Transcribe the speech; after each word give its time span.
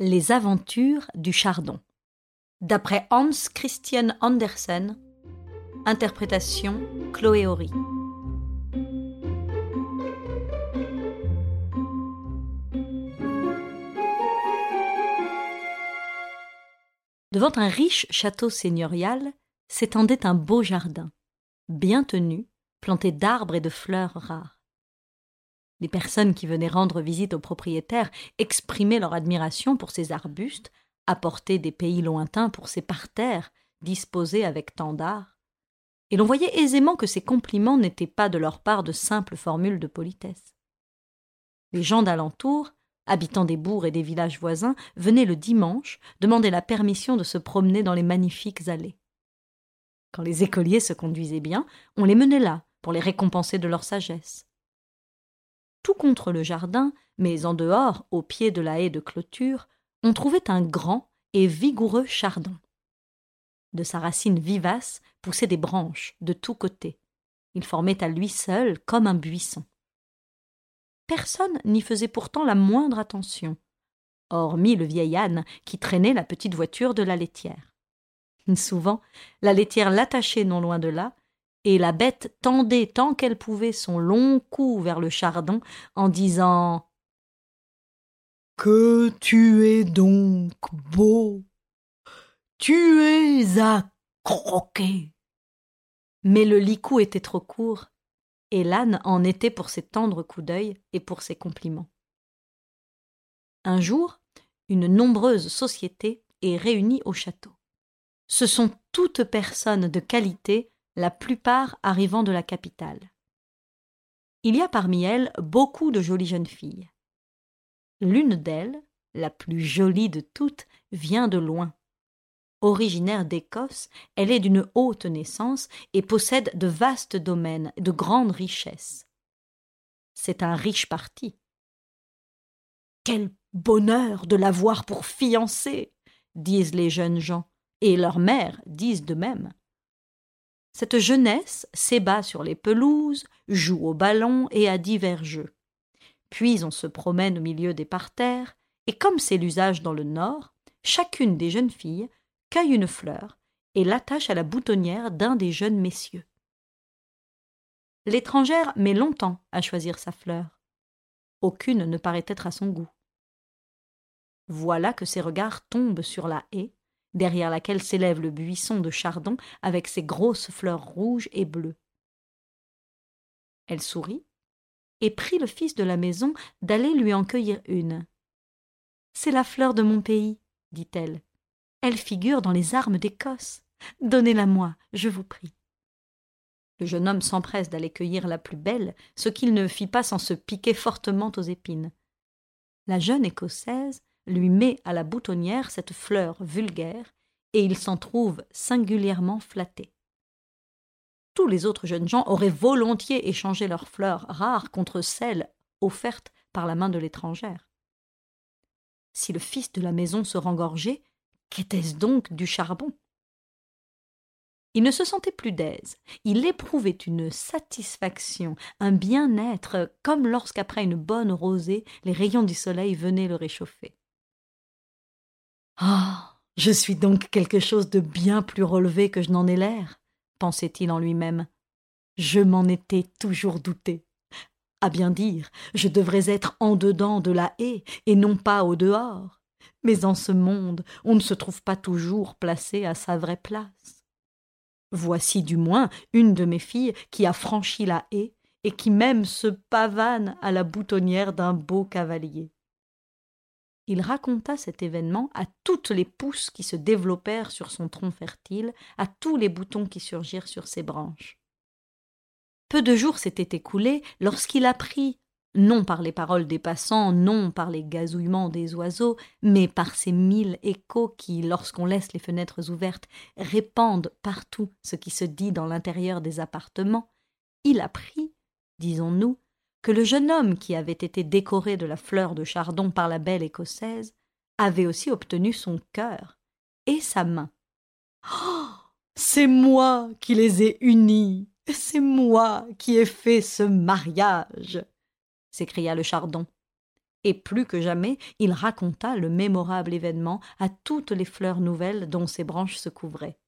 Les 0.00 0.32
aventures 0.32 1.08
du 1.14 1.32
chardon. 1.32 1.78
D'après 2.60 3.06
Hans 3.12 3.30
Christian 3.54 4.08
Andersen. 4.20 4.98
Interprétation 5.86 6.80
Chloé 7.12 7.46
Horry. 7.46 7.70
Devant 17.30 17.52
un 17.54 17.68
riche 17.68 18.08
château 18.10 18.50
seigneurial 18.50 19.32
s'étendait 19.68 20.26
un 20.26 20.34
beau 20.34 20.64
jardin, 20.64 21.12
bien 21.68 22.02
tenu, 22.02 22.48
planté 22.80 23.12
d'arbres 23.12 23.54
et 23.54 23.60
de 23.60 23.70
fleurs 23.70 24.14
rares. 24.14 24.53
Personnes 25.88 26.34
qui 26.34 26.46
venaient 26.46 26.68
rendre 26.68 27.00
visite 27.00 27.34
au 27.34 27.38
propriétaire 27.38 28.10
exprimaient 28.38 28.98
leur 28.98 29.12
admiration 29.12 29.76
pour 29.76 29.90
ces 29.90 30.12
arbustes, 30.12 30.72
apportés 31.06 31.58
des 31.58 31.72
pays 31.72 32.02
lointains 32.02 32.50
pour 32.50 32.68
ces 32.68 32.82
parterres, 32.82 33.52
disposés 33.82 34.44
avec 34.44 34.74
tant 34.74 34.94
d'art. 34.94 35.38
Et 36.10 36.16
l'on 36.16 36.24
voyait 36.24 36.58
aisément 36.58 36.96
que 36.96 37.06
ces 37.06 37.20
compliments 37.20 37.76
n'étaient 37.76 38.06
pas 38.06 38.28
de 38.28 38.38
leur 38.38 38.60
part 38.60 38.82
de 38.82 38.92
simples 38.92 39.36
formules 39.36 39.80
de 39.80 39.86
politesse. 39.86 40.54
Les 41.72 41.82
gens 41.82 42.02
d'alentour, 42.02 42.72
habitant 43.06 43.44
des 43.44 43.56
bourgs 43.56 43.86
et 43.86 43.90
des 43.90 44.02
villages 44.02 44.38
voisins, 44.38 44.76
venaient 44.96 45.24
le 45.24 45.36
dimanche 45.36 45.98
demander 46.20 46.50
la 46.50 46.62
permission 46.62 47.16
de 47.16 47.24
se 47.24 47.38
promener 47.38 47.82
dans 47.82 47.94
les 47.94 48.02
magnifiques 48.02 48.68
allées. 48.68 48.96
Quand 50.12 50.22
les 50.22 50.44
écoliers 50.44 50.80
se 50.80 50.92
conduisaient 50.92 51.40
bien, 51.40 51.66
on 51.96 52.04
les 52.04 52.14
menait 52.14 52.38
là 52.38 52.64
pour 52.80 52.92
les 52.92 53.00
récompenser 53.00 53.58
de 53.58 53.66
leur 53.66 53.82
sagesse 53.82 54.46
tout 55.84 55.94
contre 55.94 56.32
le 56.32 56.42
jardin, 56.42 56.92
mais 57.18 57.46
en 57.46 57.54
dehors, 57.54 58.06
au 58.10 58.22
pied 58.22 58.50
de 58.50 58.60
la 58.60 58.80
haie 58.80 58.90
de 58.90 58.98
clôture, 58.98 59.68
on 60.02 60.12
trouvait 60.12 60.50
un 60.50 60.62
grand 60.62 61.12
et 61.32 61.46
vigoureux 61.46 62.06
chardon. 62.06 62.56
De 63.72 63.84
sa 63.84 64.00
racine 64.00 64.40
vivace 64.40 65.00
poussaient 65.22 65.46
des 65.46 65.56
branches 65.56 66.16
de 66.20 66.32
tous 66.32 66.54
côtés. 66.54 66.98
Il 67.54 67.64
formait 67.64 68.02
à 68.02 68.08
lui 68.08 68.28
seul 68.28 68.80
comme 68.80 69.06
un 69.06 69.14
buisson. 69.14 69.64
Personne 71.06 71.60
n'y 71.64 71.82
faisait 71.82 72.08
pourtant 72.08 72.44
la 72.44 72.54
moindre 72.54 72.98
attention, 72.98 73.56
hormis 74.30 74.74
le 74.74 74.86
vieil 74.86 75.16
âne 75.16 75.44
qui 75.64 75.78
traînait 75.78 76.14
la 76.14 76.24
petite 76.24 76.54
voiture 76.54 76.94
de 76.94 77.02
la 77.02 77.16
laitière. 77.16 77.74
Souvent, 78.56 79.00
la 79.42 79.52
laitière 79.52 79.90
l'attachait 79.90 80.44
non 80.44 80.60
loin 80.60 80.78
de 80.78 80.88
là, 80.88 81.14
et 81.64 81.78
la 81.78 81.92
bête 81.92 82.36
tendait 82.42 82.86
tant 82.86 83.14
qu'elle 83.14 83.38
pouvait 83.38 83.72
son 83.72 83.98
long 83.98 84.40
cou 84.50 84.80
vers 84.80 85.00
le 85.00 85.10
chardon 85.10 85.60
en 85.96 86.08
disant 86.08 86.88
Que 88.56 89.10
tu 89.20 89.66
es 89.66 89.84
donc 89.84 90.52
beau. 90.92 91.42
Tu 92.58 93.00
es 93.02 93.58
à 93.58 93.90
croquer. 94.22 95.12
Mais 96.22 96.44
le 96.44 96.58
licou 96.58 97.00
était 97.00 97.20
trop 97.20 97.40
court, 97.40 97.90
et 98.50 98.64
l'âne 98.64 99.00
en 99.04 99.24
était 99.24 99.50
pour 99.50 99.68
ses 99.68 99.82
tendres 99.82 100.22
coups 100.22 100.46
d'œil 100.46 100.80
et 100.92 101.00
pour 101.00 101.22
ses 101.22 101.36
compliments. 101.36 101.90
Un 103.64 103.80
jour, 103.80 104.20
une 104.68 104.86
nombreuse 104.86 105.48
société 105.48 106.22
est 106.42 106.56
réunie 106.56 107.02
au 107.04 107.12
château. 107.12 107.52
Ce 108.26 108.46
sont 108.46 108.70
toutes 108.92 109.24
personnes 109.24 109.88
de 109.88 110.00
qualité 110.00 110.70
la 110.96 111.10
plupart 111.10 111.78
arrivant 111.82 112.22
de 112.22 112.32
la 112.32 112.42
capitale. 112.42 113.00
Il 114.42 114.56
y 114.56 114.60
a 114.60 114.68
parmi 114.68 115.04
elles 115.04 115.32
beaucoup 115.38 115.90
de 115.90 116.00
jolies 116.00 116.26
jeunes 116.26 116.46
filles. 116.46 116.90
L'une 118.00 118.36
d'elles, 118.36 118.82
la 119.14 119.30
plus 119.30 119.60
jolie 119.60 120.10
de 120.10 120.20
toutes, 120.20 120.66
vient 120.92 121.28
de 121.28 121.38
loin. 121.38 121.74
Originaire 122.60 123.24
d'Écosse, 123.24 123.88
elle 124.16 124.30
est 124.30 124.40
d'une 124.40 124.66
haute 124.74 125.06
naissance 125.06 125.68
et 125.92 126.02
possède 126.02 126.50
de 126.54 126.66
vastes 126.66 127.16
domaines, 127.16 127.72
de 127.78 127.90
grandes 127.90 128.32
richesses. 128.32 129.06
C'est 130.14 130.42
un 130.42 130.54
riche 130.54 130.86
parti. 130.86 131.36
Quel 133.04 133.34
bonheur 133.52 134.26
de 134.26 134.36
l'avoir 134.36 134.84
pour 134.84 135.04
fiancée 135.04 135.92
disent 136.34 136.74
les 136.74 136.90
jeunes 136.90 137.18
gens, 137.18 137.48
et 137.80 137.96
leurs 137.96 138.18
mères 138.18 138.60
disent 138.66 139.04
de 139.04 139.14
même. 139.14 139.52
Cette 140.74 140.98
jeunesse 140.98 141.68
s'ébat 141.72 142.24
sur 142.24 142.42
les 142.42 142.56
pelouses, 142.56 143.24
joue 143.46 143.86
au 143.86 143.94
ballon 143.94 144.48
et 144.50 144.68
à 144.68 144.76
divers 144.76 145.22
jeux. 145.22 145.54
Puis 146.30 146.64
on 146.64 146.72
se 146.72 146.88
promène 146.88 147.38
au 147.38 147.40
milieu 147.40 147.74
des 147.74 147.84
parterres, 147.84 148.56
et 148.88 148.92
comme 148.92 149.20
c'est 149.20 149.36
l'usage 149.36 149.82
dans 149.82 149.92
le 149.92 150.02
Nord, 150.02 150.52
chacune 150.82 151.38
des 151.38 151.50
jeunes 151.50 151.70
filles 151.70 152.10
cueille 152.50 152.74
une 152.74 152.88
fleur 152.88 153.38
et 153.76 153.84
l'attache 153.84 154.30
à 154.30 154.34
la 154.34 154.42
boutonnière 154.42 155.12
d'un 155.12 155.36
des 155.36 155.52
jeunes 155.52 155.80
messieurs. 155.80 156.26
L'étrangère 158.06 158.72
met 158.76 158.94
longtemps 158.94 159.40
à 159.52 159.62
choisir 159.62 159.98
sa 159.98 160.10
fleur. 160.10 160.60
Aucune 161.40 161.84
ne 161.84 161.96
paraît 161.98 162.24
être 162.26 162.48
à 162.48 162.50
son 162.50 162.66
goût. 162.66 162.88
Voilà 164.48 164.92
que 164.92 165.04
ses 165.04 165.20
regards 165.20 165.66
tombent 165.68 166.02
sur 166.02 166.26
la 166.26 166.44
haie, 166.52 166.74
derrière 167.14 167.50
laquelle 167.50 167.82
s'élève 167.82 168.20
le 168.20 168.30
buisson 168.30 168.80
de 168.80 168.90
chardon 168.90 169.36
avec 169.62 169.88
ses 169.88 170.02
grosses 170.02 170.50
fleurs 170.50 170.84
rouges 170.84 171.28
et 171.32 171.44
bleues. 171.44 171.76
Elle 173.66 173.82
sourit 173.82 174.24
et 175.00 175.10
prit 175.10 175.38
le 175.38 175.46
fils 175.46 175.74
de 175.74 175.84
la 175.84 175.96
maison 175.96 176.34
d'aller 176.62 176.92
lui 176.94 177.14
en 177.14 177.24
cueillir 177.24 177.60
une. 177.66 178.06
C'est 179.14 179.30
la 179.30 179.44
fleur 179.44 179.74
de 179.74 179.82
mon 179.82 180.02
pays, 180.02 180.38
dit-elle. 180.72 181.22
Elle 181.80 181.96
figure 181.96 182.42
dans 182.42 182.52
les 182.52 182.74
armes 182.74 182.98
d'Écosse. 182.98 183.62
Donnez-la 184.00 184.46
moi, 184.46 184.76
je 184.92 185.08
vous 185.08 185.24
prie. 185.24 185.54
Le 186.80 186.86
jeune 186.86 187.08
homme 187.08 187.22
s'empresse 187.22 187.70
d'aller 187.70 187.90
cueillir 187.90 188.26
la 188.26 188.38
plus 188.38 188.56
belle, 188.56 188.94
ce 189.16 189.28
qu'il 189.28 189.54
ne 189.54 189.68
fit 189.68 189.86
pas 189.86 190.02
sans 190.02 190.18
se 190.18 190.34
piquer 190.34 190.74
fortement 190.74 191.30
aux 191.36 191.42
épines. 191.42 191.92
La 192.86 192.98
jeune 192.98 193.24
Écossaise 193.24 194.02
lui 194.26 194.48
met 194.48 194.80
à 194.84 194.92
la 194.92 195.04
boutonnière 195.04 195.70
cette 195.70 195.92
fleur 195.92 196.36
vulgaire, 196.42 197.14
et 197.52 197.64
il 197.64 197.78
s'en 197.78 197.96
trouve 197.96 198.44
singulièrement 198.50 199.40
flatté. 199.40 199.92
Tous 201.34 201.46
les 201.46 201.66
autres 201.66 201.86
jeunes 201.86 202.08
gens 202.08 202.24
auraient 202.26 202.48
volontiers 202.48 203.28
échangé 203.28 203.66
leurs 203.68 203.88
fleurs 203.88 204.26
rares 204.28 204.70
contre 204.70 205.00
celles 205.00 205.48
offertes 205.80 206.32
par 206.52 206.66
la 206.66 206.74
main 206.74 206.88
de 206.88 206.98
l'étrangère. 206.98 207.68
Si 209.12 209.32
le 209.32 209.38
fils 209.38 209.72
de 209.72 209.80
la 209.80 209.92
maison 209.92 210.24
se 210.24 210.38
rengorgeait, 210.38 211.02
qu'était-ce 211.50 211.94
donc 211.94 212.32
du 212.32 212.46
charbon? 212.46 212.92
Il 214.74 214.82
ne 214.82 214.90
se 214.90 215.04
sentait 215.04 215.32
plus 215.32 215.52
d'aise. 215.52 215.98
Il 216.24 216.44
éprouvait 216.46 216.90
une 216.90 217.30
satisfaction, 217.30 218.56
un 218.80 218.90
bien-être, 218.90 219.92
comme 220.02 220.26
lorsqu'après 220.26 220.82
une 220.82 220.96
bonne 220.96 221.30
rosée, 221.30 221.84
les 222.02 222.12
rayons 222.12 222.42
du 222.42 222.54
soleil 222.54 222.96
venaient 222.96 223.28
le 223.28 223.36
réchauffer. 223.36 223.96
Ah. 225.76 226.34
Je 226.56 226.70
suis 226.70 226.94
donc 226.94 227.30
quelque 227.30 227.58
chose 227.58 227.90
de 227.90 227.98
bien 227.98 228.40
plus 228.40 228.62
relevé 228.62 229.10
que 229.10 229.22
je 229.22 229.32
n'en 229.32 229.46
ai 229.48 229.56
l'air, 229.56 230.00
pensait-il 230.38 230.92
en 230.92 231.00
lui-même. 231.00 231.48
Je 232.16 232.38
m'en 232.38 232.64
étais 232.64 233.06
toujours 233.18 233.58
douté. 233.58 234.06
À 234.80 234.88
bien 234.88 235.10
dire, 235.10 235.50
je 235.74 235.88
devrais 235.88 236.30
être 236.30 236.56
en 236.60 236.76
dedans 236.76 237.20
de 237.20 237.32
la 237.32 237.54
haie 237.58 237.82
et 238.06 238.14
non 238.14 238.36
pas 238.36 238.62
au 238.62 238.76
dehors. 238.76 239.40
Mais 239.82 240.04
en 240.04 240.14
ce 240.14 240.30
monde, 240.30 240.84
on 241.02 241.16
ne 241.16 241.20
se 241.20 241.34
trouve 241.34 241.60
pas 241.62 241.74
toujours 241.74 242.36
placé 242.36 242.84
à 242.84 242.94
sa 242.94 243.18
vraie 243.18 243.40
place. 243.42 244.04
Voici 244.92 245.42
du 245.42 245.56
moins 245.56 245.90
une 246.12 246.34
de 246.34 246.44
mes 246.44 246.60
filles 246.60 246.94
qui 247.10 247.26
a 247.26 247.32
franchi 247.32 247.84
la 247.84 248.06
haie 248.12 248.32
et 248.62 248.70
qui 248.70 248.90
même 248.90 249.24
se 249.24 249.48
pavane 249.48 250.36
à 250.40 250.52
la 250.52 250.62
boutonnière 250.62 251.32
d'un 251.32 251.52
beau 251.52 251.84
cavalier 251.84 252.53
il 253.86 254.00
raconta 254.00 254.56
cet 254.56 254.82
événement 254.82 255.30
à 255.34 255.44
toutes 255.62 255.90
les 255.90 256.04
pousses 256.04 256.50
qui 256.50 256.62
se 256.62 256.76
développèrent 256.76 257.50
sur 257.50 257.70
son 257.70 257.88
tronc 257.88 258.10
fertile, 258.10 258.72
à 258.98 259.06
tous 259.06 259.36
les 259.36 259.48
boutons 259.48 259.86
qui 259.86 260.00
surgirent 260.00 260.48
sur 260.48 260.66
ses 260.66 260.82
branches. 260.82 261.38
Peu 262.68 262.82
de 262.82 262.96
jours 262.96 263.18
s'étaient 263.18 263.56
écoulés 263.56 264.02
lorsqu'il 264.20 264.66
apprit, 264.66 265.18
non 265.54 265.84
par 265.84 266.02
les 266.02 266.12
paroles 266.12 266.46
des 266.46 266.58
passants, 266.58 267.12
non 267.12 267.50
par 267.50 267.70
les 267.70 267.84
gazouillements 267.84 268.48
des 268.48 268.74
oiseaux, 268.74 269.16
mais 269.42 269.68
par 269.68 269.94
ces 269.94 270.12
mille 270.12 270.58
échos 270.62 271.14
qui, 271.16 271.42
lorsqu'on 271.42 271.86
laisse 271.86 272.12
les 272.12 272.18
fenêtres 272.18 272.70
ouvertes, 272.70 273.08
répandent 273.36 274.12
partout 274.22 274.72
ce 274.82 274.96
qui 274.96 275.10
se 275.10 275.24
dit 275.24 275.52
dans 275.52 275.66
l'intérieur 275.66 276.20
des 276.20 276.40
appartements, 276.40 277.12
il 277.62 277.80
apprit, 277.80 278.34
disons-nous, 278.78 279.38
que 279.84 279.92
le 279.92 280.02
jeune 280.02 280.30
homme 280.30 280.56
qui 280.56 280.74
avait 280.74 280.92
été 280.92 281.22
décoré 281.22 281.76
de 281.76 281.84
la 281.84 281.96
fleur 281.98 282.34
de 282.34 282.42
chardon 282.42 282.90
par 282.90 283.06
la 283.06 283.18
belle 283.18 283.42
écossaise 283.42 284.14
avait 284.56 284.86
aussi 284.86 285.10
obtenu 285.10 285.52
son 285.52 285.78
cœur 285.92 286.38
et 286.86 287.02
sa 287.02 287.22
main. 287.22 287.50
Oh. 288.32 288.64
C'est 289.14 289.46
moi 289.46 290.08
qui 290.20 290.34
les 290.34 290.62
ai 290.62 290.78
unis. 290.80 291.50
C'est 291.70 292.00
moi 292.00 292.66
qui 292.78 292.96
ai 292.96 293.04
fait 293.04 293.42
ce 293.42 293.62
mariage. 293.62 294.82
s'écria 295.50 295.94
le 295.94 296.02
chardon. 296.02 296.46
et 297.22 297.34
plus 297.34 297.66
que 297.66 297.82
jamais 297.82 298.16
il 298.38 298.52
raconta 298.52 299.16
le 299.16 299.28
mémorable 299.28 299.92
événement 299.92 300.40
à 300.58 300.70
toutes 300.70 301.10
les 301.10 301.26
fleurs 301.26 301.60
nouvelles 301.60 302.08
dont 302.08 302.26
ses 302.26 302.44
branches 302.44 302.76
se 302.76 302.88
couvraient. 302.88 303.38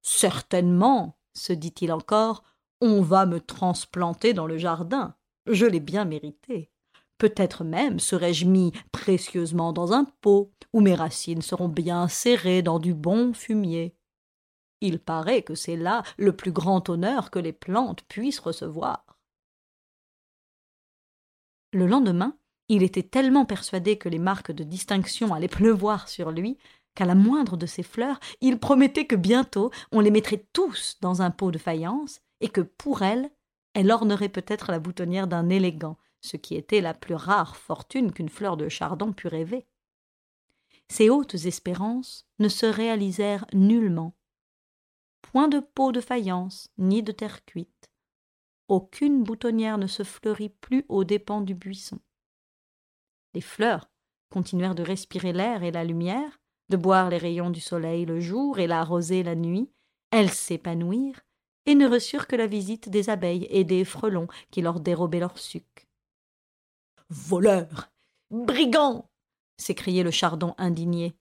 Certainement, 0.00 1.18
se 1.34 1.52
dit-il 1.52 1.92
encore, 1.92 2.42
on 2.80 3.02
va 3.02 3.26
me 3.26 3.38
transplanter 3.38 4.32
dans 4.32 4.46
le 4.46 4.56
jardin. 4.56 5.14
Je 5.46 5.66
l'ai 5.66 5.80
bien 5.80 6.04
mérité. 6.04 6.70
Peut-être 7.18 7.64
même 7.64 8.00
serai-je 8.00 8.46
mis 8.46 8.72
précieusement 8.90 9.72
dans 9.72 9.92
un 9.92 10.04
pot, 10.20 10.52
où 10.72 10.80
mes 10.80 10.94
racines 10.94 11.42
seront 11.42 11.68
bien 11.68 12.08
serrées 12.08 12.62
dans 12.62 12.78
du 12.78 12.94
bon 12.94 13.32
fumier. 13.34 13.94
Il 14.80 14.98
paraît 14.98 15.42
que 15.42 15.54
c'est 15.54 15.76
là 15.76 16.02
le 16.16 16.34
plus 16.34 16.50
grand 16.50 16.88
honneur 16.88 17.30
que 17.30 17.38
les 17.38 17.52
plantes 17.52 18.02
puissent 18.08 18.40
recevoir. 18.40 19.04
Le 21.72 21.86
lendemain, 21.86 22.36
il 22.68 22.82
était 22.82 23.02
tellement 23.02 23.44
persuadé 23.44 23.96
que 23.96 24.08
les 24.08 24.18
marques 24.18 24.52
de 24.52 24.64
distinction 24.64 25.32
allaient 25.32 25.48
pleuvoir 25.48 26.08
sur 26.08 26.30
lui 26.30 26.58
qu'à 26.94 27.04
la 27.04 27.14
moindre 27.14 27.56
de 27.56 27.66
ses 27.66 27.82
fleurs, 27.82 28.18
il 28.40 28.58
promettait 28.58 29.06
que 29.06 29.16
bientôt 29.16 29.70
on 29.92 30.00
les 30.00 30.10
mettrait 30.10 30.44
tous 30.52 30.98
dans 31.00 31.22
un 31.22 31.30
pot 31.30 31.50
de 31.50 31.58
faïence 31.58 32.20
et 32.40 32.48
que 32.48 32.60
pour 32.60 33.02
elle, 33.02 33.30
elle 33.74 33.90
ornerait 33.90 34.28
peut-être 34.28 34.70
la 34.70 34.78
boutonnière 34.78 35.26
d'un 35.26 35.48
élégant, 35.48 35.98
ce 36.20 36.36
qui 36.36 36.54
était 36.54 36.80
la 36.80 36.94
plus 36.94 37.14
rare 37.14 37.56
fortune 37.56 38.12
qu'une 38.12 38.28
fleur 38.28 38.56
de 38.56 38.68
chardon 38.68 39.12
pût 39.12 39.28
rêver. 39.28 39.66
Ces 40.88 41.08
hautes 41.08 41.34
espérances 41.34 42.26
ne 42.38 42.48
se 42.48 42.66
réalisèrent 42.66 43.46
nullement 43.52 44.14
point 45.22 45.48
de 45.48 45.60
pot 45.60 45.92
de 45.92 46.00
faïence, 46.00 46.68
ni 46.76 47.02
de 47.02 47.12
terre 47.12 47.44
cuite. 47.44 47.90
Aucune 48.68 49.22
boutonnière 49.22 49.78
ne 49.78 49.86
se 49.86 50.02
fleurit 50.02 50.50
plus 50.50 50.84
aux 50.88 51.04
dépens 51.04 51.40
du 51.40 51.54
buisson. 51.54 51.98
Les 53.32 53.40
fleurs 53.40 53.90
continuèrent 54.30 54.74
de 54.74 54.82
respirer 54.82 55.32
l'air 55.32 55.62
et 55.62 55.70
la 55.70 55.84
lumière, 55.84 56.40
de 56.68 56.76
boire 56.76 57.08
les 57.08 57.18
rayons 57.18 57.50
du 57.50 57.60
soleil 57.60 58.04
le 58.04 58.20
jour 58.20 58.58
et 58.58 58.66
la 58.66 58.84
rosée 58.84 59.22
la 59.22 59.34
nuit, 59.34 59.70
elles 60.10 60.30
s'épanouirent 60.30 61.22
et 61.66 61.74
ne 61.74 61.88
reçurent 61.88 62.26
que 62.26 62.36
la 62.36 62.46
visite 62.46 62.88
des 62.88 63.10
abeilles 63.10 63.46
et 63.50 63.64
des 63.64 63.84
frelons 63.84 64.28
qui 64.50 64.62
leur 64.62 64.80
dérobaient 64.80 65.20
leur 65.20 65.38
suc. 65.38 65.86
Voleurs 67.08 67.90
Brigands 68.30 69.08
s'écriait 69.58 70.02
le 70.02 70.10
chardon 70.10 70.54
indigné. 70.58 71.14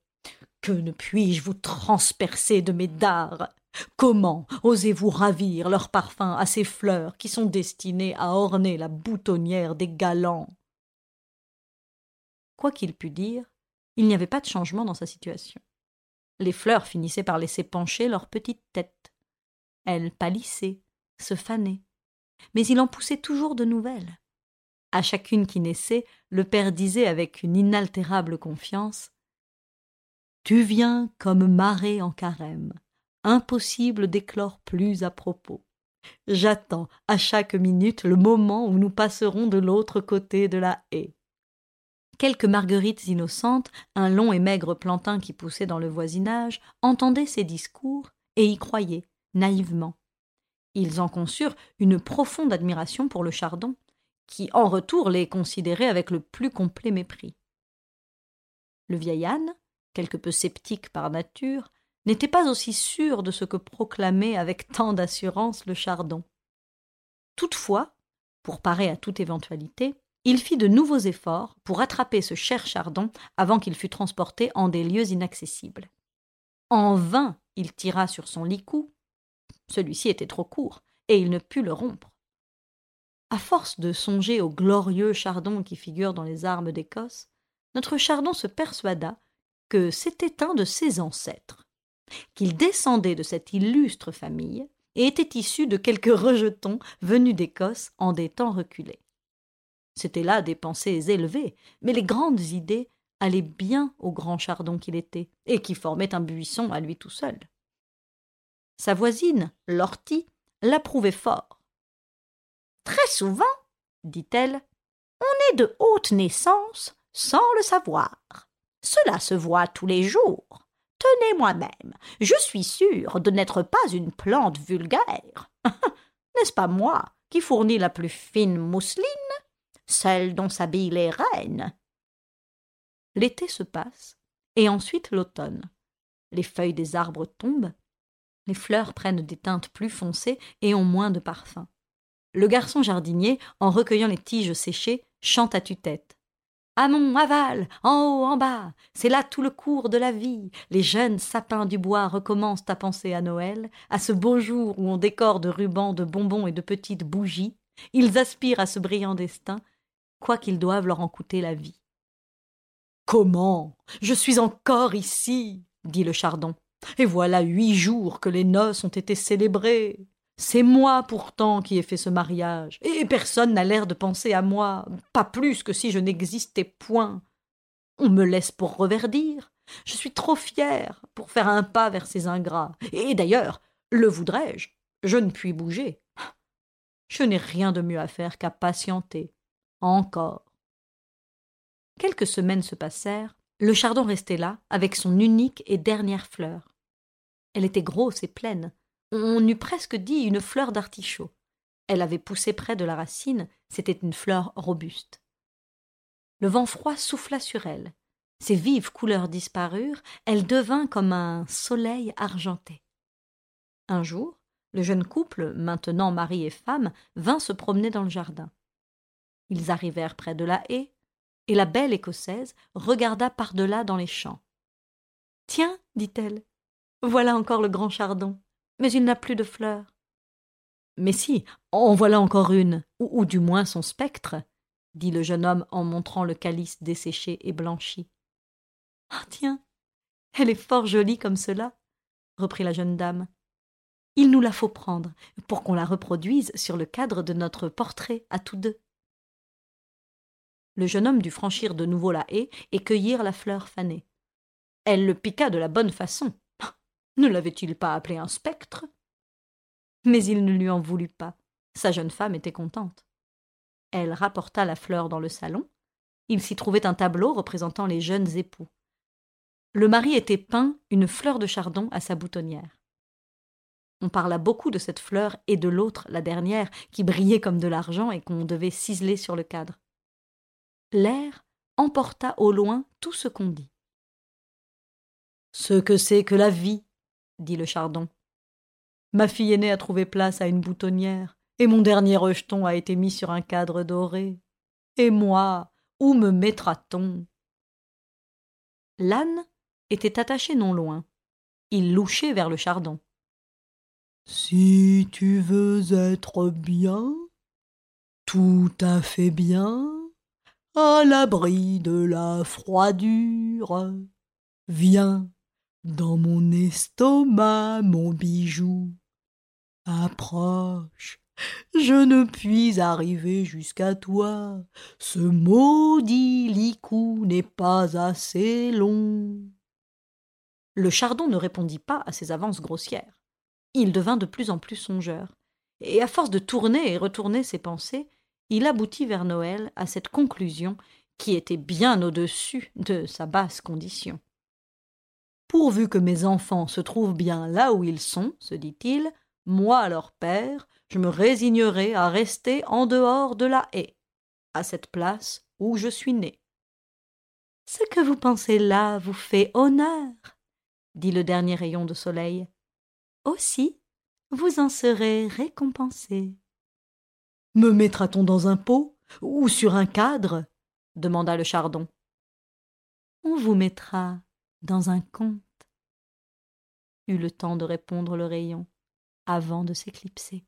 Que 0.62 0.72
ne 0.72 0.92
puis-je 0.92 1.42
vous 1.42 1.54
transpercer 1.54 2.62
de 2.62 2.72
mes 2.72 2.88
dards? 2.88 3.50
Comment 3.98 4.48
osez-vous 4.64 5.10
ravir 5.10 5.70
leur 5.70 5.90
parfum 5.90 6.36
à 6.36 6.46
ces 6.46 6.64
fleurs 6.64 7.18
qui 7.18 7.30
sont 7.30 7.46
destinées 7.46 8.16
à 8.16 8.34
orner 8.34 8.78
la 8.78 8.88
boutonnière 8.88 9.76
des 9.76 9.88
galants? 9.88 10.50
Quoi 12.58 12.72
qu'il 12.72 12.94
pût 12.94 13.10
dire, 13.10 13.44
il 13.96 14.08
n'y 14.08 14.14
avait 14.14 14.28
pas 14.28 14.40
de 14.40 14.46
changement 14.46 14.86
dans 14.86 14.94
sa 14.94 15.06
situation. 15.06 15.60
Les 16.40 16.52
fleurs 16.52 16.88
finissaient 16.88 17.24
par 17.24 17.38
laisser 17.38 17.64
pencher 17.64 18.08
leurs 18.08 18.28
petites 18.28 18.64
têtes. 18.72 19.11
Elles 19.86 20.12
pâlissaient, 20.12 20.80
se 21.20 21.36
fanaient, 21.36 21.82
mais 22.54 22.66
il 22.66 22.80
en 22.80 22.88
poussait 22.88 23.18
toujours 23.18 23.56
de 23.56 23.66
nouvelles. 23.66 24.20
À 24.92 25.02
chacune 25.02 25.48
qui 25.48 25.60
naissait, 25.60 26.06
le 26.30 26.44
père 26.44 26.72
disait 26.72 27.08
avec 27.08 27.44
une 27.44 27.56
inaltérable 27.56 28.38
confiance 28.38 29.12
Tu 30.44 30.64
viens 30.64 31.12
comme 31.18 31.48
marée 31.48 32.02
en 32.02 32.12
carême 32.12 32.74
impossible 33.24 34.08
d'éclore 34.08 34.60
plus 34.62 35.04
à 35.04 35.12
propos. 35.12 35.64
J'attends 36.28 36.88
à 37.08 37.18
chaque 37.18 37.54
minute 37.54 38.04
le 38.04 38.16
moment 38.16 38.66
où 38.66 38.74
nous 38.74 38.90
passerons 38.90 39.48
de 39.48 39.60
l'autre 39.60 40.02
côté 40.02 40.48
de 40.48 40.58
la 40.58 40.84
haie. 40.92 41.14
Quelques 42.18 42.46
marguerites 42.46 43.08
innocentes, 43.08 43.72
un 43.96 44.10
long 44.10 44.32
et 44.32 44.40
maigre 44.40 44.76
plantain 44.76 45.20
qui 45.20 45.34
poussait 45.34 45.66
dans 45.66 45.80
le 45.80 45.88
voisinage, 45.88 46.62
entendaient 46.82 47.26
ces 47.26 47.44
discours 47.44 48.12
et 48.36 48.46
y 48.46 48.58
croyaient, 48.58 49.08
naïvement. 49.34 49.96
Ils 50.74 51.02
en 51.02 51.10
conçurent 51.10 51.56
une 51.80 52.00
profonde 52.00 52.54
admiration 52.54 53.08
pour 53.08 53.24
le 53.24 53.32
chardon, 53.32 53.76
qui 54.28 54.50
en 54.54 54.70
retour 54.70 55.10
les 55.10 55.28
considérait 55.28 55.88
avec 55.88 56.12
le 56.12 56.22
plus 56.22 56.50
complet 56.50 56.92
mépris. 56.92 57.36
Le 58.88 58.98
vieil 58.98 59.26
âne, 59.26 59.54
quelque 59.94 60.18
peu 60.18 60.32
sceptique 60.32 60.90
par 60.90 61.10
nature, 61.10 61.72
n'était 62.06 62.28
pas 62.28 62.50
aussi 62.50 62.74
sûr 62.74 63.24
de 63.24 63.32
ce 63.32 63.46
que 63.46 63.58
proclamait 63.58 64.38
avec 64.38 64.70
tant 64.70 64.94
d'assurance 64.94 65.66
le 65.66 65.74
chardon. 65.74 66.24
Toutefois, 67.36 67.96
pour 68.44 68.62
parer 68.62 68.90
à 68.90 68.98
toute 68.98 69.20
éventualité, 69.20 69.96
il 70.24 70.40
fit 70.40 70.58
de 70.58 70.68
nouveaux 70.68 70.98
efforts 70.98 71.56
pour 71.64 71.82
attraper 71.82 72.22
ce 72.22 72.36
cher 72.36 72.66
chardon 72.66 73.12
avant 73.38 73.60
qu'il 73.60 73.76
fût 73.76 73.90
transporté 73.90 74.52
en 74.56 74.70
des 74.70 74.84
lieux 74.84 75.10
inaccessibles. 75.10 75.90
En 76.70 76.96
vain 76.96 77.38
il 77.56 77.74
tira 77.74 78.08
sur 78.08 78.28
son 78.28 78.44
licou. 78.44 78.94
Celui-ci 79.70 80.10
était 80.10 80.28
trop 80.28 80.44
court, 80.44 80.82
et 81.08 81.18
il 81.18 81.30
ne 81.30 81.40
put 81.40 81.62
le 81.62 81.74
rompre. 81.74 82.12
À 83.30 83.38
force 83.38 83.80
de 83.80 83.94
songer 83.94 84.42
au 84.42 84.50
glorieux 84.50 85.14
chardon 85.14 85.64
qui 85.64 85.76
figure 85.76 86.14
dans 86.14 86.24
les 86.24 86.46
armes 86.46 86.72
d'Écosse, 86.72 87.30
notre 87.76 87.98
chardon 87.98 88.34
se 88.34 88.48
persuada 88.48 89.20
que 89.70 89.90
c'était 89.90 90.44
un 90.44 90.54
de 90.54 90.66
ses 90.66 91.00
ancêtres 91.00 91.66
qu'il 92.36 92.56
descendait 92.56 93.16
de 93.16 93.24
cette 93.24 93.54
illustre 93.54 94.12
famille 94.12 94.68
et 94.96 95.06
était 95.06 95.40
issu 95.40 95.68
de 95.68 95.78
quelques 95.78 96.14
rejetons 96.14 96.80
venus 97.02 97.36
d'Écosse 97.36 97.92
en 97.98 98.14
des 98.14 98.30
temps 98.30 98.52
reculés. 98.52 99.00
C'étaient 99.96 100.24
là 100.24 100.42
des 100.42 100.56
pensées 100.56 101.12
élevées, 101.12 101.56
mais 101.82 101.94
les 101.94 102.04
grandes 102.04 102.40
idées 102.40 102.90
allaient 103.20 103.42
bien 103.42 103.94
au 104.00 104.12
grand 104.12 104.38
chardon 104.38 104.78
qu'il 104.78 104.96
était, 104.96 105.30
et 105.46 105.62
qui 105.62 105.76
formait 105.76 106.16
un 106.16 106.22
buisson 106.22 106.72
à 106.72 106.80
lui 106.80 106.96
tout 106.96 107.10
seul. 107.10 107.38
Sa 108.82 108.96
voisine, 108.96 109.52
l'ortie, 109.68 110.26
l'approuvait 110.64 111.12
fort. 111.12 111.62
Très 112.84 113.06
souvent, 113.10 113.44
dit-elle, 114.04 114.60
on 115.20 115.52
est 115.52 115.58
de 115.58 115.76
haute 115.78 116.12
naissance 116.12 116.96
sans 117.14 117.44
le 117.58 117.62
savoir. 117.62 118.18
Cela 118.82 119.20
se 119.20 119.36
voit 119.36 119.68
tous 119.68 119.86
les 119.86 120.02
jours. 120.02 120.66
Tenez 120.98 121.38
moi-même, 121.38 121.94
je 122.22 122.34
suis 122.40 122.64
sûre 122.64 123.20
de 123.20 123.30
n'être 123.30 123.62
pas 123.62 123.88
une 123.94 124.12
plante 124.12 124.58
vulgaire. 124.58 125.52
N'est-ce 126.36 126.52
pas 126.52 126.68
moi 126.68 127.06
qui 127.30 127.40
fournis 127.40 127.78
la 127.78 127.92
plus 127.92 128.10
fine 128.10 128.58
mousseline, 128.58 129.06
celle 129.86 130.34
dont 130.34 130.50
s'habillent 130.50 130.90
les 130.90 131.12
reines 131.12 131.72
L'été 133.14 133.48
se 133.48 133.62
passe, 133.62 134.18
et 134.56 134.70
ensuite 134.70 135.12
l'automne. 135.12 135.70
Les 136.32 136.42
feuilles 136.42 136.74
des 136.74 136.96
arbres 136.96 137.28
tombent, 137.28 137.74
les 138.48 138.54
fleurs 138.54 138.94
prennent 138.94 139.22
des 139.22 139.38
teintes 139.38 139.70
plus 139.70 139.90
foncées 139.90 140.40
et 140.62 140.74
ont 140.74 140.84
moins 140.84 141.12
de 141.12 141.20
parfum. 141.20 141.68
Le 142.34 142.48
garçon 142.48 142.82
jardinier, 142.82 143.40
en 143.60 143.70
recueillant 143.70 144.08
les 144.08 144.18
tiges 144.18 144.54
séchées, 144.54 145.04
chante 145.22 145.56
à 145.56 145.62
tue-tête. 145.62 146.18
Amont, 146.78 147.16
aval, 147.18 147.68
en 147.84 148.02
haut, 148.02 148.26
en 148.26 148.38
bas, 148.38 148.74
c'est 148.94 149.10
là 149.10 149.24
tout 149.24 149.42
le 149.42 149.50
cours 149.50 149.90
de 149.90 149.98
la 149.98 150.14
vie. 150.14 150.52
Les 150.70 150.82
jeunes 150.82 151.20
sapins 151.20 151.66
du 151.66 151.78
bois 151.78 152.08
recommencent 152.08 152.64
à 152.68 152.78
penser 152.78 153.14
à 153.14 153.22
Noël, 153.22 153.70
à 153.90 154.00
ce 154.00 154.14
beau 154.14 154.40
jour 154.40 154.80
où 154.80 154.90
on 154.90 154.98
décore 154.98 155.42
de 155.42 155.50
rubans, 155.50 155.94
de 155.94 156.06
bonbons 156.06 156.48
et 156.48 156.54
de 156.54 156.62
petites 156.62 157.04
bougies. 157.04 157.58
Ils 157.92 158.18
aspirent 158.18 158.62
à 158.62 158.66
ce 158.66 158.80
brillant 158.80 159.16
destin, 159.16 159.58
quoiqu'ils 160.20 160.60
doivent 160.60 160.88
leur 160.88 161.02
en 161.02 161.10
coûter 161.10 161.42
la 161.42 161.54
vie. 161.54 161.82
Comment? 163.06 163.76
Je 164.02 164.14
suis 164.14 164.40
encore 164.40 164.96
ici, 164.96 165.66
dit 165.84 166.06
le 166.06 166.14
chardon. 166.14 166.56
Et 166.98 167.06
voilà 167.06 167.42
huit 167.42 167.76
jours 167.76 168.20
que 168.20 168.30
les 168.30 168.44
noces 168.44 168.84
ont 168.84 168.90
été 168.90 169.16
célébrées. 169.16 170.08
C'est 170.38 170.64
moi 170.64 171.04
pourtant 171.04 171.62
qui 171.62 171.78
ai 171.78 171.84
fait 171.84 171.98
ce 171.98 172.10
mariage, 172.10 172.80
et 172.82 173.06
personne 173.06 173.54
n'a 173.54 173.64
l'air 173.64 173.86
de 173.86 173.94
penser 173.94 174.34
à 174.34 174.42
moi, 174.42 174.88
pas 175.14 175.24
plus 175.24 175.62
que 175.62 175.74
si 175.74 175.92
je 175.92 176.00
n'existais 176.00 176.64
point. 176.64 177.22
On 178.00 178.10
me 178.10 178.24
laisse 178.24 178.52
pour 178.52 178.76
reverdir. 178.78 179.52
Je 179.86 179.94
suis 179.94 180.12
trop 180.12 180.36
fière 180.36 181.06
pour 181.14 181.30
faire 181.30 181.48
un 181.48 181.62
pas 181.62 181.92
vers 181.92 182.08
ces 182.08 182.26
ingrats. 182.28 182.72
Et 182.92 183.14
d'ailleurs, 183.14 183.62
le 183.92 184.08
voudrais-je? 184.08 184.70
Je 185.04 185.18
ne 185.18 185.30
puis 185.30 185.54
bouger. 185.54 186.02
Je 187.08 187.24
n'ai 187.24 187.38
rien 187.38 187.72
de 187.72 187.82
mieux 187.82 188.00
à 188.00 188.08
faire 188.08 188.38
qu'à 188.38 188.50
patienter. 188.50 189.32
Encore. 189.82 190.46
Quelques 192.00 192.28
semaines 192.28 192.64
se 192.64 192.74
passèrent. 192.74 193.36
Le 193.60 193.74
chardon 193.74 194.04
restait 194.04 194.38
là, 194.38 194.58
avec 194.72 194.96
son 194.96 195.20
unique 195.20 195.62
et 195.68 195.78
dernière 195.78 196.26
fleur. 196.26 196.71
Elle 197.54 197.66
était 197.66 197.84
grosse 197.84 198.24
et 198.24 198.28
pleine, 198.28 198.72
on 199.12 199.46
eût 199.48 199.58
presque 199.58 199.96
dit 199.96 200.22
une 200.22 200.40
fleur 200.40 200.72
d'artichaut. 200.72 201.32
Elle 201.88 202.02
avait 202.02 202.20
poussé 202.20 202.54
près 202.54 202.76
de 202.76 202.86
la 202.86 202.96
racine, 202.96 203.48
c'était 203.70 204.00
une 204.02 204.14
fleur 204.14 204.54
robuste. 204.56 205.22
Le 206.40 206.48
vent 206.48 206.66
froid 206.66 206.96
souffla 206.96 207.40
sur 207.40 207.66
elle. 207.66 207.94
Ses 208.40 208.56
vives 208.56 208.92
couleurs 208.92 209.28
disparurent, 209.28 210.02
elle 210.26 210.48
devint 210.48 210.88
comme 210.88 211.14
un 211.14 211.46
soleil 211.48 212.14
argenté. 212.18 212.82
Un 213.88 214.04
jour, 214.04 214.40
le 214.72 214.82
jeune 214.82 215.04
couple, 215.04 215.54
maintenant 215.54 216.12
mari 216.12 216.46
et 216.46 216.50
femme, 216.50 216.94
vint 217.16 217.40
se 217.40 217.54
promener 217.54 217.90
dans 217.90 218.04
le 218.04 218.10
jardin. 218.10 218.50
Ils 219.50 219.70
arrivèrent 219.70 220.16
près 220.16 220.34
de 220.34 220.46
la 220.46 220.64
haie, 220.70 220.94
et 221.48 221.56
la 221.56 221.66
belle 221.66 221.92
écossaise 221.92 222.56
regarda 222.74 223.30
par-delà 223.30 223.84
dans 223.84 223.98
les 223.98 224.08
champs. 224.08 224.42
Tiens, 225.48 225.78
dit-elle, 225.96 226.42
voilà 227.04 227.36
encore 227.36 227.62
le 227.62 227.70
grand 227.70 227.90
chardon, 227.90 228.40
mais 228.80 228.92
il 228.92 229.04
n'a 229.04 229.16
plus 229.16 229.36
de 229.36 229.44
fleurs. 229.44 229.96
Mais 230.98 231.14
si, 231.14 231.46
en 231.72 231.96
voilà 231.96 232.20
encore 232.20 232.52
une, 232.52 232.84
ou, 233.00 233.26
du 233.26 233.40
moins 233.40 233.66
son 233.66 233.82
spectre, 233.82 234.36
dit 234.94 235.12
le 235.12 235.24
jeune 235.24 235.46
homme 235.46 235.66
en 235.72 235.84
montrant 235.84 236.26
le 236.26 236.34
calice 236.34 236.82
desséché 236.84 237.40
et 237.48 237.54
blanchi. 237.54 238.08
Ah 239.10 239.24
tiens, 239.30 239.64
elle 240.34 240.50
est 240.50 240.56
fort 240.56 240.86
jolie 240.86 241.18
comme 241.18 241.38
cela, 241.38 241.76
reprit 242.38 242.64
la 242.64 242.74
jeune 242.74 242.98
dame. 242.98 243.28
Il 244.16 244.30
nous 244.30 244.42
la 244.42 244.52
faut 244.52 244.70
prendre, 244.70 245.14
pour 245.48 245.64
qu'on 245.64 245.74
la 245.74 245.86
reproduise 245.86 246.52
sur 246.56 246.78
le 246.78 246.86
cadre 246.86 247.24
de 247.24 247.34
notre 247.34 247.70
portrait 247.70 248.26
à 248.30 248.40
tous 248.40 248.58
deux. 248.58 248.80
Le 250.76 250.86
jeune 250.88 251.08
homme 251.08 251.22
dut 251.22 251.32
franchir 251.32 251.76
de 251.76 251.86
nouveau 251.86 252.12
la 252.12 252.26
haie 252.30 252.50
et 252.72 252.84
cueillir 252.84 253.24
la 253.24 253.32
fleur 253.32 253.70
fanée. 253.70 254.06
Elle 254.86 255.06
le 255.06 255.16
piqua 255.16 255.50
de 255.50 255.58
la 255.58 255.68
bonne 255.68 255.92
façon. 255.92 256.34
Ne 257.18 257.28
l'avait-il 257.28 257.76
pas 257.76 257.94
appelé 257.94 258.18
un 258.18 258.28
spectre? 258.28 258.86
Mais 260.06 260.24
il 260.24 260.46
ne 260.46 260.54
lui 260.54 260.70
en 260.70 260.80
voulut 260.80 261.10
pas. 261.10 261.36
Sa 261.76 261.92
jeune 261.92 262.12
femme 262.12 262.36
était 262.36 262.52
contente. 262.52 263.06
Elle 263.92 264.14
rapporta 264.14 264.66
la 264.66 264.76
fleur 264.76 265.10
dans 265.10 265.20
le 265.20 265.30
salon. 265.30 265.70
Il 266.30 266.42
s'y 266.42 266.56
trouvait 266.56 266.86
un 266.86 266.94
tableau 266.94 267.34
représentant 267.34 267.86
les 267.86 268.02
jeunes 268.02 268.38
époux. 268.38 268.68
Le 269.74 269.88
mari 269.88 270.16
était 270.16 270.38
peint 270.38 270.78
une 270.90 271.08
fleur 271.08 271.40
de 271.40 271.46
chardon 271.46 271.88
à 271.92 272.00
sa 272.00 272.16
boutonnière. 272.16 272.78
On 274.02 274.10
parla 274.10 274.38
beaucoup 274.38 274.72
de 274.72 274.80
cette 274.80 275.00
fleur 275.00 275.38
et 275.48 275.58
de 275.58 275.70
l'autre, 275.70 276.08
la 276.10 276.22
dernière, 276.22 276.70
qui 276.92 277.04
brillait 277.04 277.40
comme 277.40 277.60
de 277.60 277.68
l'argent 277.68 278.12
et 278.12 278.22
qu'on 278.22 278.46
devait 278.46 278.72
ciseler 278.72 279.16
sur 279.16 279.36
le 279.36 279.44
cadre. 279.44 279.78
L'air 280.92 281.46
emporta 281.78 282.34
au 282.38 282.52
loin 282.52 282.86
tout 283.00 283.14
ce 283.14 283.28
qu'on 283.28 283.48
dit. 283.48 283.70
Ce 285.54 285.80
que 285.80 285.98
c'est 285.98 286.24
que 286.24 286.36
la 286.36 286.50
vie, 286.50 286.84
dit 287.42 287.58
le 287.58 287.66
chardon. 287.66 288.08
Ma 289.14 289.28
fille 289.28 289.54
aînée 289.54 289.72
a 289.72 289.78
trouvé 289.78 290.06
place 290.06 290.42
à 290.42 290.48
une 290.48 290.62
boutonnière, 290.62 291.38
et 291.60 291.68
mon 291.68 291.82
dernier 291.82 292.18
rejeton 292.18 292.66
a 292.66 292.76
été 292.76 292.96
mis 292.96 293.12
sur 293.12 293.32
un 293.32 293.42
cadre 293.42 293.84
doré. 293.84 294.40
Et 294.98 295.10
moi, 295.10 295.72
où 296.00 296.14
me 296.14 296.32
mettra-t-on? 296.32 297.26
L'âne 298.98 299.46
était 299.90 300.20
attaché 300.20 300.56
non 300.56 300.74
loin. 300.74 301.06
Il 301.72 301.94
louchait 301.94 302.34
vers 302.34 302.50
le 302.50 302.58
chardon. 302.58 303.00
Si 304.26 305.08
tu 305.12 305.40
veux 305.40 305.94
être 305.94 306.50
bien, 306.50 307.14
tout 308.26 308.72
à 308.80 309.02
fait 309.02 309.32
bien, 309.32 309.92
à 310.76 311.04
l'abri 311.04 311.80
de 311.80 312.06
la 312.06 312.44
froidure, 312.44 313.92
viens 314.68 315.30
dans 315.84 316.18
mon 316.18 316.52
estomac, 316.52 317.82
mon 317.84 318.12
bijou. 318.12 318.92
Approche, 319.86 321.20
je 321.74 322.06
ne 322.06 322.24
puis 322.24 322.80
arriver 322.80 323.46
jusqu'à 323.46 323.96
toi. 323.96 324.64
Ce 325.00 325.20
maudit 325.20 326.50
licou 326.50 327.26
n'est 327.26 327.44
pas 327.44 327.98
assez 327.98 328.72
long. 328.72 329.40
Le 330.76 330.90
chardon 330.90 331.28
ne 331.28 331.36
répondit 331.36 331.80
pas 331.80 332.04
à 332.06 332.12
ces 332.12 332.32
avances 332.32 332.62
grossières 332.62 333.22
il 333.74 333.92
devint 333.92 334.18
de 334.18 334.26
plus 334.26 334.50
en 334.50 334.60
plus 334.60 334.76
songeur, 334.76 335.36
et 335.80 336.02
à 336.02 336.08
force 336.08 336.30
de 336.30 336.40
tourner 336.40 336.92
et 336.92 336.98
retourner 336.98 337.44
ses 337.44 337.58
pensées, 337.58 338.10
il 338.50 338.68
aboutit 338.68 339.06
vers 339.06 339.26
Noël 339.26 339.72
à 339.76 339.86
cette 339.86 340.10
conclusion 340.10 340.78
qui 341.18 341.36
était 341.36 341.58
bien 341.58 342.02
au-dessus 342.02 342.72
de 342.76 343.06
sa 343.06 343.26
basse 343.26 343.62
condition. 343.62 344.20
Pourvu 345.52 345.90
que 345.90 345.98
mes 345.98 346.24
enfants 346.24 346.66
se 346.66 346.80
trouvent 346.80 347.14
bien 347.14 347.46
là 347.46 347.74
où 347.74 347.84
ils 347.84 348.00
sont, 348.00 348.34
se 348.40 348.56
dit-il, 348.56 349.12
moi, 349.46 349.90
leur 349.90 350.14
père, 350.14 350.70
je 350.88 350.98
me 350.98 351.10
résignerai 351.10 351.94
à 351.94 352.08
rester 352.08 352.64
en 352.68 352.86
dehors 352.86 353.36
de 353.36 353.44
la 353.44 353.68
haie, 353.74 353.98
à 354.54 354.64
cette 354.64 354.88
place 354.88 355.46
où 355.60 355.76
je 355.76 355.90
suis 355.90 356.14
né. 356.14 356.40
Ce 357.66 357.84
que 357.92 358.00
vous 358.00 358.16
pensez 358.16 358.60
là 358.60 358.98
vous 359.00 359.12
fait 359.12 359.52
honneur, 359.54 360.14
dit 360.96 361.12
le 361.12 361.26
dernier 361.26 361.56
rayon 361.56 361.84
de 361.84 361.94
soleil. 361.94 362.48
Aussi, 363.26 363.78
vous 364.30 364.62
en 364.62 364.70
serez 364.70 365.28
récompensé. 365.28 366.34
Me 367.56 367.74
mettra-t-on 367.74 368.24
dans 368.24 368.48
un 368.48 368.56
pot 368.56 368.98
ou 369.22 369.50
sur 369.50 369.76
un 369.76 369.86
cadre? 369.86 370.46
demanda 370.96 371.36
le 371.36 371.44
chardon. 371.44 371.90
On 373.26 373.36
vous 373.36 373.54
mettra 373.54 374.22
dans 374.62 374.90
un 374.90 375.02
conte. 375.02 375.42
Eut 377.08 377.18
le 377.18 377.32
temps 377.32 377.56
de 377.56 377.66
répondre 377.66 378.16
le 378.16 378.26
rayon 378.26 378.68
avant 379.26 379.64
de 379.64 379.74
s'éclipser. 379.74 380.46